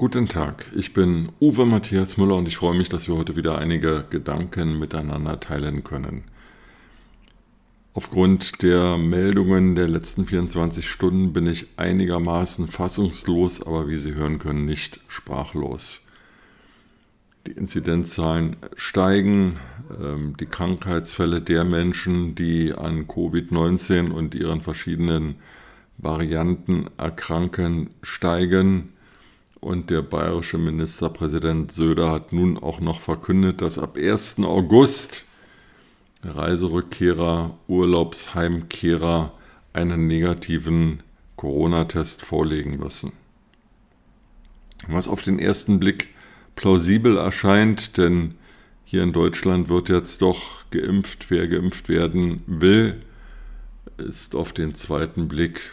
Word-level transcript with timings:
Guten 0.00 0.28
Tag, 0.28 0.64
ich 0.74 0.94
bin 0.94 1.28
Uwe 1.42 1.66
Matthias 1.66 2.16
Müller 2.16 2.36
und 2.36 2.48
ich 2.48 2.56
freue 2.56 2.74
mich, 2.74 2.88
dass 2.88 3.06
wir 3.06 3.16
heute 3.16 3.36
wieder 3.36 3.58
einige 3.58 4.06
Gedanken 4.08 4.78
miteinander 4.78 5.38
teilen 5.40 5.84
können. 5.84 6.24
Aufgrund 7.92 8.62
der 8.62 8.96
Meldungen 8.96 9.74
der 9.74 9.88
letzten 9.88 10.24
24 10.24 10.88
Stunden 10.88 11.34
bin 11.34 11.46
ich 11.46 11.66
einigermaßen 11.76 12.66
fassungslos, 12.66 13.62
aber 13.62 13.90
wie 13.90 13.98
Sie 13.98 14.14
hören 14.14 14.38
können, 14.38 14.64
nicht 14.64 15.00
sprachlos. 15.06 16.08
Die 17.46 17.52
Inzidenzzahlen 17.52 18.56
steigen, 18.76 19.60
ähm, 20.02 20.34
die 20.40 20.46
Krankheitsfälle 20.46 21.42
der 21.42 21.66
Menschen, 21.66 22.34
die 22.34 22.72
an 22.72 23.06
Covid-19 23.06 24.12
und 24.12 24.34
ihren 24.34 24.62
verschiedenen 24.62 25.34
Varianten 25.98 26.86
erkranken, 26.96 27.90
steigen 28.00 28.94
und 29.60 29.90
der 29.90 30.02
bayerische 30.02 30.58
Ministerpräsident 30.58 31.70
Söder 31.70 32.10
hat 32.10 32.32
nun 32.32 32.56
auch 32.58 32.80
noch 32.80 33.00
verkündet, 33.00 33.60
dass 33.60 33.78
ab 33.78 33.96
1. 33.96 34.38
August 34.40 35.24
Reiserückkehrer, 36.22 37.56
Urlaubsheimkehrer 37.66 39.32
einen 39.72 40.06
negativen 40.06 41.02
Corona-Test 41.36 42.22
vorlegen 42.22 42.78
müssen. 42.78 43.12
Was 44.88 45.08
auf 45.08 45.22
den 45.22 45.38
ersten 45.38 45.78
Blick 45.78 46.08
plausibel 46.56 47.16
erscheint, 47.16 47.96
denn 47.96 48.34
hier 48.84 49.02
in 49.02 49.12
Deutschland 49.12 49.68
wird 49.68 49.88
jetzt 49.88 50.20
doch 50.20 50.68
geimpft, 50.70 51.30
wer 51.30 51.48
geimpft 51.48 51.88
werden 51.88 52.42
will, 52.46 53.00
ist 53.98 54.34
auf 54.34 54.52
den 54.52 54.74
zweiten 54.74 55.28
Blick 55.28 55.70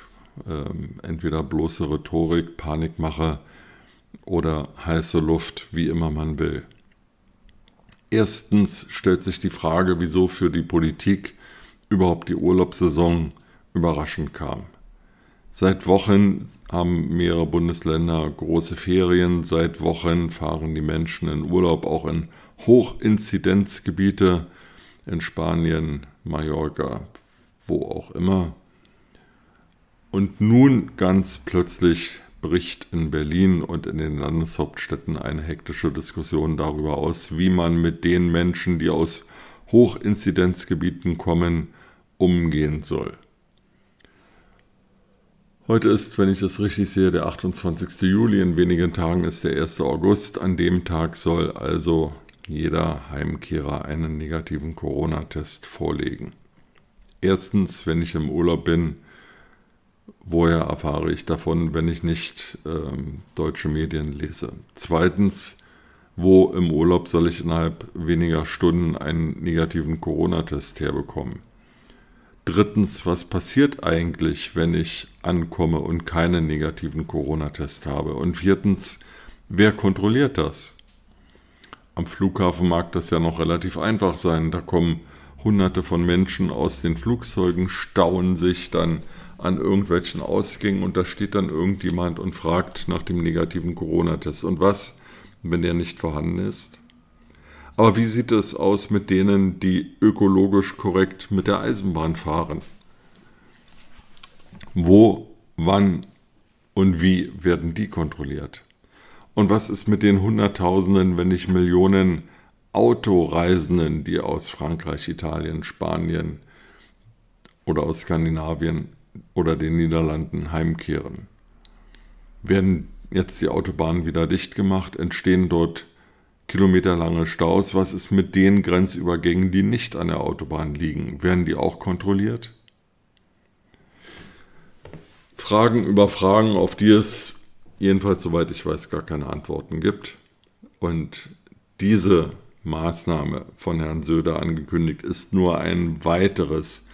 äh, 0.47 1.05
entweder 1.07 1.41
bloße 1.43 1.89
Rhetorik, 1.89 2.57
Panikmache 2.57 3.39
oder 4.25 4.69
heiße 4.85 5.19
Luft, 5.19 5.67
wie 5.71 5.87
immer 5.87 6.11
man 6.11 6.39
will. 6.39 6.63
Erstens 8.09 8.87
stellt 8.89 9.23
sich 9.23 9.39
die 9.39 9.49
Frage, 9.49 9.99
wieso 9.99 10.27
für 10.27 10.49
die 10.49 10.61
Politik 10.61 11.35
überhaupt 11.89 12.29
die 12.29 12.35
Urlaubssaison 12.35 13.33
überraschend 13.73 14.33
kam. 14.33 14.63
Seit 15.51 15.87
Wochen 15.87 16.45
haben 16.71 17.17
mehrere 17.17 17.47
Bundesländer 17.47 18.29
große 18.29 18.75
Ferien, 18.75 19.43
seit 19.43 19.81
Wochen 19.81 20.29
fahren 20.29 20.75
die 20.75 20.81
Menschen 20.81 21.29
in 21.29 21.49
Urlaub, 21.49 21.85
auch 21.85 22.05
in 22.05 22.27
Hochinzidenzgebiete, 22.59 24.45
in 25.05 25.19
Spanien, 25.19 26.05
Mallorca, 26.23 27.01
wo 27.65 27.85
auch 27.85 28.11
immer. 28.11 28.53
Und 30.11 30.39
nun 30.39 30.91
ganz 30.95 31.39
plötzlich 31.39 32.21
bricht 32.41 32.87
in 32.91 33.11
Berlin 33.11 33.61
und 33.63 33.87
in 33.87 33.97
den 33.97 34.17
Landeshauptstädten 34.17 35.17
eine 35.17 35.41
hektische 35.41 35.91
Diskussion 35.91 36.57
darüber 36.57 36.97
aus, 36.97 37.37
wie 37.37 37.49
man 37.49 37.81
mit 37.81 38.03
den 38.03 38.29
Menschen, 38.31 38.79
die 38.79 38.89
aus 38.89 39.25
Hochinzidenzgebieten 39.71 41.17
kommen, 41.17 41.69
umgehen 42.17 42.83
soll. 42.83 43.13
Heute 45.67 45.89
ist, 45.89 46.17
wenn 46.17 46.29
ich 46.29 46.39
das 46.39 46.61
richtig 46.61 46.89
sehe, 46.89 47.11
der 47.11 47.25
28. 47.25 48.01
Juli. 48.09 48.41
In 48.41 48.55
wenigen 48.55 48.93
Tagen 48.93 49.25
ist 49.25 49.43
der 49.43 49.59
1. 49.61 49.81
August. 49.81 50.39
An 50.39 50.55
dem 50.55 50.85
Tag 50.85 51.17
soll 51.17 51.51
also 51.51 52.13
jeder 52.47 53.09
Heimkehrer 53.09 53.83
einen 53.83 54.17
negativen 54.17 54.75
Corona-Test 54.75 55.65
vorlegen. 55.65 56.31
Erstens, 57.19 57.85
wenn 57.85 58.01
ich 58.01 58.15
im 58.15 58.29
Urlaub 58.29 58.63
bin, 58.63 58.97
woher 60.29 60.59
erfahre 60.59 61.11
ich 61.11 61.25
davon, 61.25 61.73
wenn 61.73 61.87
ich 61.87 62.03
nicht 62.03 62.57
ähm, 62.65 63.19
deutsche 63.35 63.69
Medien 63.69 64.13
lese? 64.13 64.51
Zweitens, 64.75 65.57
wo 66.15 66.51
im 66.53 66.71
Urlaub 66.71 67.07
soll 67.07 67.27
ich 67.27 67.43
innerhalb 67.43 67.87
weniger 67.93 68.45
Stunden 68.45 68.97
einen 68.97 69.41
negativen 69.43 70.01
Corona-Test 70.01 70.79
herbekommen? 70.79 71.39
Drittens, 72.45 73.05
was 73.05 73.25
passiert 73.25 73.83
eigentlich, 73.83 74.55
wenn 74.55 74.73
ich 74.73 75.07
ankomme 75.21 75.79
und 75.79 76.05
keinen 76.05 76.47
negativen 76.47 77.05
Corona-Test 77.05 77.85
habe? 77.85 78.13
Und 78.13 78.37
viertens, 78.37 78.99
wer 79.49 79.71
kontrolliert 79.73 80.37
das? 80.37 80.75
Am 81.93 82.05
Flughafen 82.05 82.69
mag 82.69 82.91
das 82.93 83.09
ja 83.09 83.19
noch 83.19 83.39
relativ 83.39 83.77
einfach 83.77 84.17
sein. 84.17 84.51
Da 84.51 84.61
kommen 84.61 85.01
hunderte 85.47 85.81
von 85.81 86.05
Menschen 86.05 86.51
aus 86.51 86.81
den 86.81 86.97
Flugzeugen, 86.97 87.69
stauen 87.69 88.35
sich 88.35 88.69
dann 88.69 89.01
an 89.37 89.57
irgendwelchen 89.57 90.19
Ausgängen 90.19 90.83
und 90.83 90.97
da 90.97 91.05
steht 91.05 91.35
dann 91.35 91.47
irgendjemand 91.47 92.19
und 92.19 92.35
fragt 92.35 92.89
nach 92.89 93.01
dem 93.01 93.23
negativen 93.23 93.73
Corona-Test. 93.73 94.43
Und 94.43 94.59
was, 94.59 94.99
wenn 95.43 95.61
der 95.61 95.73
nicht 95.73 95.99
vorhanden 95.99 96.39
ist? 96.39 96.79
Aber 97.77 97.95
wie 97.95 98.05
sieht 98.05 98.33
es 98.33 98.55
aus 98.55 98.89
mit 98.89 99.09
denen, 99.09 99.61
die 99.61 99.95
ökologisch 100.01 100.75
korrekt 100.75 101.31
mit 101.31 101.47
der 101.47 101.61
Eisenbahn 101.61 102.17
fahren? 102.17 102.59
Wo, 104.73 105.31
wann 105.55 106.07
und 106.73 107.01
wie 107.01 107.31
werden 107.41 107.73
die 107.73 107.87
kontrolliert? 107.87 108.65
Und 109.33 109.49
was 109.49 109.69
ist 109.69 109.87
mit 109.87 110.03
den 110.03 110.21
Hunderttausenden, 110.21 111.17
wenn 111.17 111.29
nicht 111.29 111.47
Millionen 111.47 112.23
Autoreisenden, 112.77 114.03
die 114.03 114.19
aus 114.19 114.51
Frankreich, 114.51 115.07
Italien, 115.07 115.63
Spanien 115.63 116.37
oder 117.65 117.81
aus 117.81 118.01
Skandinavien 118.01 118.89
oder 119.33 119.55
den 119.55 119.77
Niederlanden 119.77 120.51
heimkehren. 120.51 121.25
Werden 122.43 122.89
jetzt 123.09 123.41
die 123.41 123.47
Autobahnen 123.47 124.05
wieder 124.05 124.27
dicht 124.27 124.53
gemacht, 124.53 124.95
entstehen 124.95 125.49
dort 125.49 125.87
kilometerlange 126.47 127.25
Staus. 127.25 127.73
Was 127.73 127.95
ist 127.95 128.11
mit 128.11 128.35
den 128.35 128.61
Grenzübergängen, 128.61 129.49
die 129.49 129.63
nicht 129.63 129.95
an 129.95 130.09
der 130.09 130.21
Autobahn 130.21 130.75
liegen? 130.75 131.23
Werden 131.23 131.45
die 131.45 131.55
auch 131.55 131.79
kontrolliert? 131.79 132.53
Fragen 135.35 135.83
über 135.83 136.09
Fragen, 136.09 136.55
auf 136.55 136.75
die 136.75 136.91
es 136.91 137.33
jedenfalls, 137.79 138.21
soweit 138.21 138.51
ich 138.51 138.63
weiß, 138.63 138.91
gar 138.91 139.03
keine 139.03 139.25
Antworten 139.25 139.79
gibt. 139.79 140.19
Und 140.77 141.31
diese 141.81 142.33
Maßnahme 142.67 143.45
von 143.55 143.79
Herrn 143.79 144.03
Söder 144.03 144.41
angekündigt 144.41 145.03
ist 145.03 145.33
nur 145.33 145.57
ein 145.57 146.03
weiteres 146.05 146.87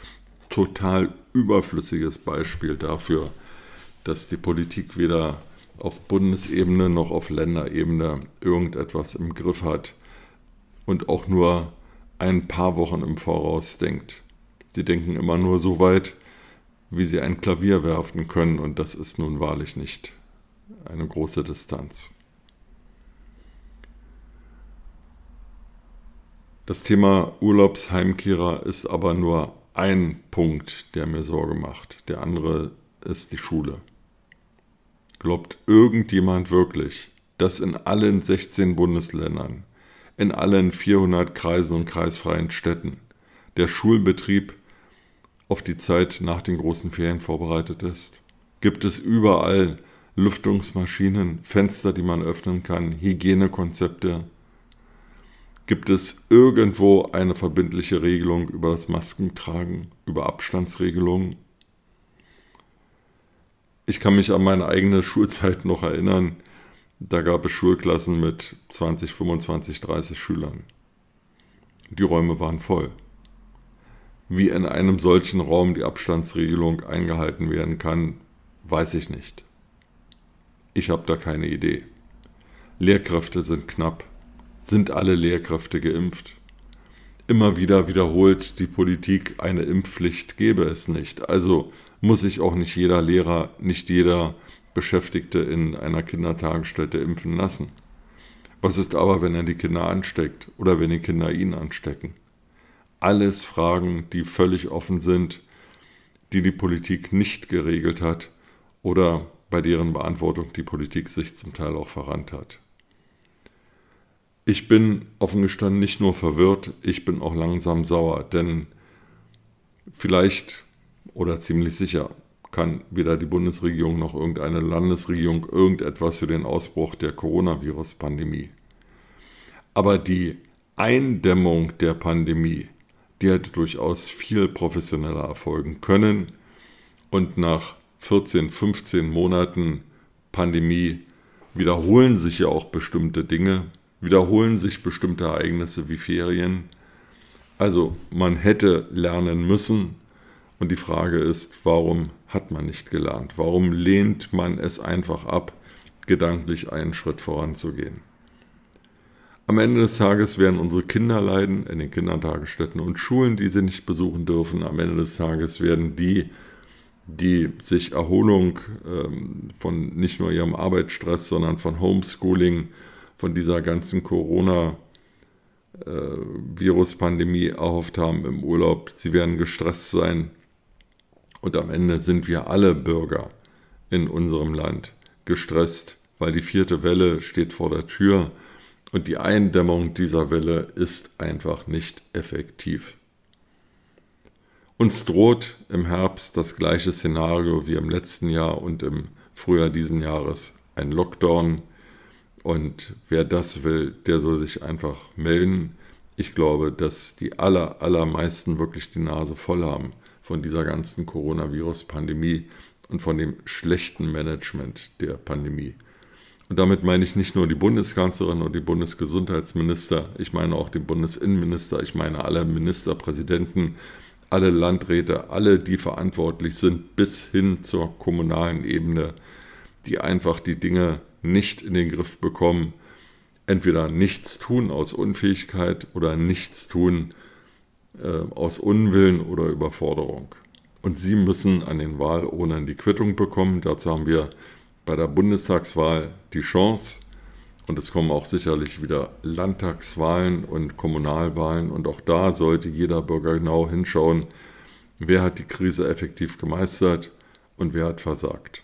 total 0.49 1.13
überflüssiges 1.33 2.19
Beispiel 2.19 2.77
dafür, 2.77 3.31
dass 4.03 4.29
die 4.29 4.37
Politik 4.37 4.97
weder 4.97 5.41
auf 5.79 6.01
Bundesebene 6.01 6.89
noch 6.89 7.11
auf 7.11 7.29
Länderebene 7.29 8.21
irgendetwas 8.39 9.15
im 9.15 9.33
Griff 9.33 9.63
hat 9.63 9.95
und 10.85 11.09
auch 11.09 11.27
nur 11.27 11.73
ein 12.19 12.47
paar 12.47 12.77
Wochen 12.77 13.01
im 13.01 13.17
Voraus 13.17 13.77
denkt. 13.77 14.21
Sie 14.75 14.85
denken 14.85 15.15
immer 15.15 15.37
nur 15.37 15.59
so 15.59 15.79
weit, 15.79 16.15
wie 16.89 17.05
sie 17.05 17.19
ein 17.19 17.41
Klavier 17.41 17.83
werfen 17.83 18.27
können 18.27 18.59
und 18.59 18.77
das 18.77 18.93
ist 18.93 19.17
nun 19.17 19.39
wahrlich 19.39 19.75
nicht 19.75 20.13
eine 20.85 21.07
große 21.07 21.43
Distanz. 21.43 22.11
Das 26.65 26.83
Thema 26.83 27.33
Urlaubsheimkehrer 27.41 28.65
ist 28.65 28.85
aber 28.85 29.13
nur 29.13 29.53
ein 29.73 30.21
Punkt, 30.31 30.95
der 30.95 31.05
mir 31.05 31.25
Sorge 31.25 31.55
macht. 31.55 32.07
Der 32.07 32.21
andere 32.21 32.71
ist 33.03 33.33
die 33.33 33.37
Schule. 33.37 33.81
Glaubt 35.19 35.57
irgendjemand 35.67 36.51
wirklich, 36.51 37.11
dass 37.37 37.59
in 37.59 37.75
allen 37.75 38.21
16 38.21 38.77
Bundesländern, 38.77 39.63
in 40.15 40.31
allen 40.31 40.71
400 40.71 41.35
Kreisen 41.35 41.75
und 41.75 41.85
kreisfreien 41.85 42.49
Städten 42.49 42.95
der 43.57 43.67
Schulbetrieb 43.67 44.53
auf 45.49 45.63
die 45.63 45.75
Zeit 45.75 46.19
nach 46.21 46.41
den 46.41 46.57
großen 46.57 46.91
Ferien 46.91 47.19
vorbereitet 47.19 47.83
ist? 47.83 48.21
Gibt 48.61 48.85
es 48.85 48.99
überall 48.99 49.79
Lüftungsmaschinen, 50.15 51.39
Fenster, 51.43 51.91
die 51.91 52.03
man 52.03 52.21
öffnen 52.21 52.63
kann, 52.63 53.01
Hygienekonzepte, 53.01 54.23
Gibt 55.65 55.89
es 55.89 56.25
irgendwo 56.29 57.03
eine 57.13 57.35
verbindliche 57.35 58.01
Regelung 58.01 58.49
über 58.49 58.71
das 58.71 58.89
Maskentragen, 58.89 59.87
über 60.05 60.25
Abstandsregelungen? 60.25 61.37
Ich 63.85 64.01
kann 64.01 64.15
mich 64.15 64.31
an 64.31 64.43
meine 64.43 64.67
eigene 64.67 65.03
Schulzeit 65.03 65.63
noch 65.63 65.83
erinnern. 65.83 66.35
Da 66.99 67.21
gab 67.21 67.45
es 67.45 67.51
Schulklassen 67.51 68.19
mit 68.19 68.57
20, 68.69 69.13
25, 69.13 69.79
30 69.79 70.19
Schülern. 70.19 70.63
Die 71.89 72.03
Räume 72.03 72.39
waren 72.41 72.59
voll. 72.59 72.91
Wie 74.27 74.49
in 74.49 74.65
einem 74.65 74.99
solchen 74.99 75.39
Raum 75.39 75.75
die 75.75 75.83
Abstandsregelung 75.83 76.81
eingehalten 76.81 77.49
werden 77.49 77.77
kann, 77.77 78.15
weiß 78.63 78.95
ich 78.95 79.09
nicht. 79.09 79.43
Ich 80.73 80.89
habe 80.89 81.03
da 81.05 81.15
keine 81.15 81.47
Idee. 81.47 81.83
Lehrkräfte 82.79 83.43
sind 83.43 83.67
knapp. 83.67 84.05
Sind 84.65 84.91
alle 84.91 85.15
Lehrkräfte 85.15 85.81
geimpft? 85.81 86.35
Immer 87.27 87.57
wieder 87.57 87.89
wiederholt 87.89 88.59
die 88.59 88.65
Politik, 88.65 89.35
eine 89.37 89.63
Impfpflicht 89.63 90.37
gäbe 90.37 90.63
es 90.63 90.87
nicht. 90.87 91.27
Also 91.27 91.73
muss 91.99 92.21
sich 92.21 92.39
auch 92.39 92.55
nicht 92.55 92.73
jeder 92.77 93.01
Lehrer, 93.01 93.49
nicht 93.59 93.89
jeder 93.89 94.35
Beschäftigte 94.73 95.39
in 95.39 95.75
einer 95.75 96.01
Kindertagesstätte 96.01 96.97
impfen 96.97 97.35
lassen. 97.35 97.73
Was 98.61 98.77
ist 98.77 98.95
aber, 98.95 99.21
wenn 99.21 99.35
er 99.35 99.43
die 99.43 99.55
Kinder 99.55 99.85
ansteckt 99.87 100.49
oder 100.57 100.79
wenn 100.79 100.91
die 100.91 100.99
Kinder 100.99 101.29
ihn 101.33 101.53
anstecken? 101.53 102.13
Alles 103.01 103.43
Fragen, 103.43 104.05
die 104.13 104.23
völlig 104.23 104.69
offen 104.69 105.01
sind, 105.01 105.41
die 106.31 106.41
die 106.41 106.51
Politik 106.51 107.11
nicht 107.11 107.49
geregelt 107.49 108.01
hat 108.01 108.31
oder 108.81 109.27
bei 109.49 109.61
deren 109.61 109.91
Beantwortung 109.91 110.53
die 110.53 110.63
Politik 110.63 111.09
sich 111.09 111.35
zum 111.35 111.51
Teil 111.51 111.75
auch 111.75 111.89
verrannt 111.89 112.31
hat. 112.31 112.62
Ich 114.45 114.67
bin 114.67 115.05
offen 115.19 115.41
gestanden 115.41 115.79
nicht 115.79 115.99
nur 115.99 116.13
verwirrt, 116.13 116.73
ich 116.81 117.05
bin 117.05 117.21
auch 117.21 117.33
langsam 117.33 117.85
sauer, 117.85 118.23
denn 118.23 118.67
vielleicht 119.93 120.63
oder 121.13 121.39
ziemlich 121.39 121.75
sicher 121.75 122.09
kann 122.51 122.83
weder 122.91 123.17
die 123.17 123.25
Bundesregierung 123.25 123.97
noch 123.97 124.13
irgendeine 124.13 124.59
Landesregierung 124.59 125.47
irgendetwas 125.49 126.17
für 126.17 126.27
den 126.27 126.45
Ausbruch 126.45 126.95
der 126.95 127.11
Coronavirus-Pandemie. 127.11 128.49
Aber 129.73 129.97
die 129.97 130.37
Eindämmung 130.75 131.77
der 131.79 131.93
Pandemie, 131.93 132.67
die 133.21 133.29
hätte 133.29 133.51
durchaus 133.51 134.09
viel 134.09 134.47
professioneller 134.47 135.23
erfolgen 135.23 135.81
können. 135.81 136.33
Und 137.09 137.37
nach 137.37 137.75
14, 137.99 138.49
15 138.49 139.09
Monaten 139.09 139.83
Pandemie 140.31 141.01
wiederholen 141.53 142.17
sich 142.17 142.39
ja 142.39 142.47
auch 142.47 142.65
bestimmte 142.65 143.23
Dinge, 143.23 143.65
wiederholen 144.03 144.57
sich 144.57 144.83
bestimmte 144.83 145.23
Ereignisse 145.23 145.87
wie 145.87 145.97
Ferien. 145.97 146.65
Also 147.57 147.95
man 148.11 148.35
hätte 148.35 148.87
lernen 148.91 149.47
müssen. 149.47 149.95
Und 150.59 150.71
die 150.71 150.77
Frage 150.77 151.17
ist, 151.17 151.65
warum 151.65 152.09
hat 152.27 152.51
man 152.51 152.65
nicht 152.65 152.91
gelernt? 152.91 153.33
Warum 153.37 153.71
lehnt 153.71 154.33
man 154.33 154.59
es 154.59 154.79
einfach 154.79 155.25
ab, 155.25 155.53
gedanklich 156.05 156.71
einen 156.71 156.93
Schritt 156.93 157.21
voranzugehen? 157.21 158.01
Am 159.45 159.59
Ende 159.59 159.81
des 159.81 159.97
Tages 159.97 160.37
werden 160.37 160.59
unsere 160.59 160.83
Kinder 160.83 161.19
leiden 161.19 161.67
in 161.67 161.79
den 161.79 161.91
Kindertagesstätten 161.91 162.79
und 162.79 162.97
Schulen, 162.97 163.35
die 163.35 163.49
sie 163.49 163.61
nicht 163.61 163.85
besuchen 163.85 164.25
dürfen. 164.25 164.63
Am 164.63 164.79
Ende 164.79 164.95
des 164.95 165.17
Tages 165.17 165.59
werden 165.59 165.97
die, 165.97 166.29
die 167.07 167.49
sich 167.59 167.91
Erholung 167.91 168.59
ähm, 168.85 169.49
von 169.57 169.95
nicht 169.95 170.21
nur 170.21 170.31
ihrem 170.31 170.55
Arbeitsstress, 170.55 171.27
sondern 171.27 171.57
von 171.57 171.81
Homeschooling, 171.81 172.69
von 173.23 173.33
dieser 173.33 173.61
ganzen 173.61 174.03
Corona- 174.03 174.75
äh, 175.85 176.17
erhofft 177.47 177.97
haben 177.97 178.25
im 178.25 178.43
Urlaub. 178.43 178.91
Sie 178.95 179.13
werden 179.13 179.37
gestresst 179.37 179.91
sein. 179.91 180.31
Und 181.39 181.55
am 181.55 181.69
Ende 181.69 181.99
sind 181.99 182.27
wir 182.27 182.47
alle 182.47 182.75
Bürger 182.75 183.29
in 183.89 184.09
unserem 184.09 184.53
Land 184.53 184.91
gestresst, 185.23 185.99
weil 186.19 186.33
die 186.33 186.41
vierte 186.41 186.83
Welle 186.83 187.21
steht 187.21 187.53
vor 187.53 187.69
der 187.69 187.87
Tür 187.87 188.29
und 188.91 189.07
die 189.07 189.15
Eindämmung 189.15 189.93
dieser 189.93 190.29
Welle 190.29 190.73
ist 190.75 191.21
einfach 191.21 191.65
nicht 191.65 192.03
effektiv. 192.11 192.97
Uns 194.75 195.05
droht 195.05 195.55
im 195.69 195.85
Herbst 195.85 196.35
das 196.35 196.57
gleiche 196.57 196.91
Szenario 196.91 197.67
wie 197.67 197.75
im 197.75 197.89
letzten 197.89 198.27
Jahr 198.27 198.61
und 198.61 198.83
im 198.83 199.07
Frühjahr 199.33 199.69
diesen 199.69 200.01
Jahres, 200.01 200.59
ein 200.75 200.91
Lockdown. 200.91 201.61
Und 202.43 202.95
wer 203.07 203.23
das 203.23 203.63
will, 203.63 203.95
der 204.05 204.19
soll 204.19 204.37
sich 204.37 204.61
einfach 204.61 204.97
melden. 205.15 205.77
Ich 206.17 206.35
glaube, 206.35 206.71
dass 206.71 207.15
die 207.15 207.39
aller, 207.39 207.81
allermeisten 207.81 208.59
wirklich 208.59 208.89
die 208.89 208.99
Nase 208.99 209.35
voll 209.35 209.63
haben 209.63 209.93
von 210.21 210.41
dieser 210.41 210.63
ganzen 210.65 211.05
Coronavirus-Pandemie 211.05 212.45
und 212.89 212.99
von 212.99 213.17
dem 213.17 213.35
schlechten 213.45 214.11
Management 214.11 214.91
der 215.01 215.13
Pandemie. 215.13 215.73
Und 216.49 216.59
damit 216.59 216.83
meine 216.83 217.03
ich 217.03 217.15
nicht 217.15 217.35
nur 217.35 217.47
die 217.47 217.55
Bundeskanzlerin 217.55 218.41
und 218.41 218.53
die 218.53 218.59
Bundesgesundheitsminister, 218.59 220.09
ich 220.17 220.33
meine 220.33 220.55
auch 220.55 220.69
den 220.69 220.85
Bundesinnenminister, 220.85 221.81
ich 221.81 221.95
meine 221.95 222.23
alle 222.23 222.45
Ministerpräsidenten, 222.45 223.75
alle 224.29 224.49
Landräte, 224.49 225.29
alle, 225.29 225.59
die 225.59 225.77
verantwortlich 225.77 226.55
sind, 226.55 226.95
bis 226.95 227.25
hin 227.25 227.63
zur 227.63 227.97
kommunalen 227.97 228.65
Ebene, 228.65 229.13
die 229.85 229.99
einfach 229.99 230.39
die 230.39 230.59
Dinge 230.59 231.01
nicht 231.23 231.61
in 231.61 231.73
den 231.73 231.89
Griff 231.89 232.19
bekommen, 232.19 232.73
entweder 233.47 233.89
nichts 233.89 234.37
tun 234.39 234.71
aus 234.71 234.93
Unfähigkeit 234.93 235.87
oder 235.93 236.15
nichts 236.15 236.67
tun 236.67 237.13
äh, 238.01 238.31
aus 238.35 238.59
Unwillen 238.59 239.21
oder 239.21 239.45
Überforderung. 239.45 240.27
Und 240.81 240.99
sie 240.99 241.15
müssen 241.15 241.63
an 241.63 241.79
den 241.79 241.97
Wahlurnen 241.99 242.65
die 242.65 242.75
Quittung 242.75 243.15
bekommen. 243.15 243.61
Dazu 243.61 243.89
haben 243.89 244.05
wir 244.05 244.29
bei 244.85 244.95
der 244.95 245.07
Bundestagswahl 245.07 246.11
die 246.33 246.41
Chance, 246.41 247.01
und 247.65 247.79
es 247.79 247.93
kommen 247.93 248.11
auch 248.11 248.25
sicherlich 248.25 248.81
wieder 248.81 249.11
Landtagswahlen 249.21 250.43
und 250.43 250.75
Kommunalwahlen, 250.75 251.71
und 251.71 251.87
auch 251.87 252.01
da 252.01 252.33
sollte 252.33 252.67
jeder 252.67 253.01
Bürger 253.01 253.35
genau 253.35 253.69
hinschauen, 253.69 254.27
wer 254.99 255.21
hat 255.21 255.39
die 255.39 255.45
Krise 255.45 255.87
effektiv 255.87 256.37
gemeistert 256.37 257.11
und 257.55 257.73
wer 257.73 257.85
hat 257.85 258.01
versagt. 258.01 258.63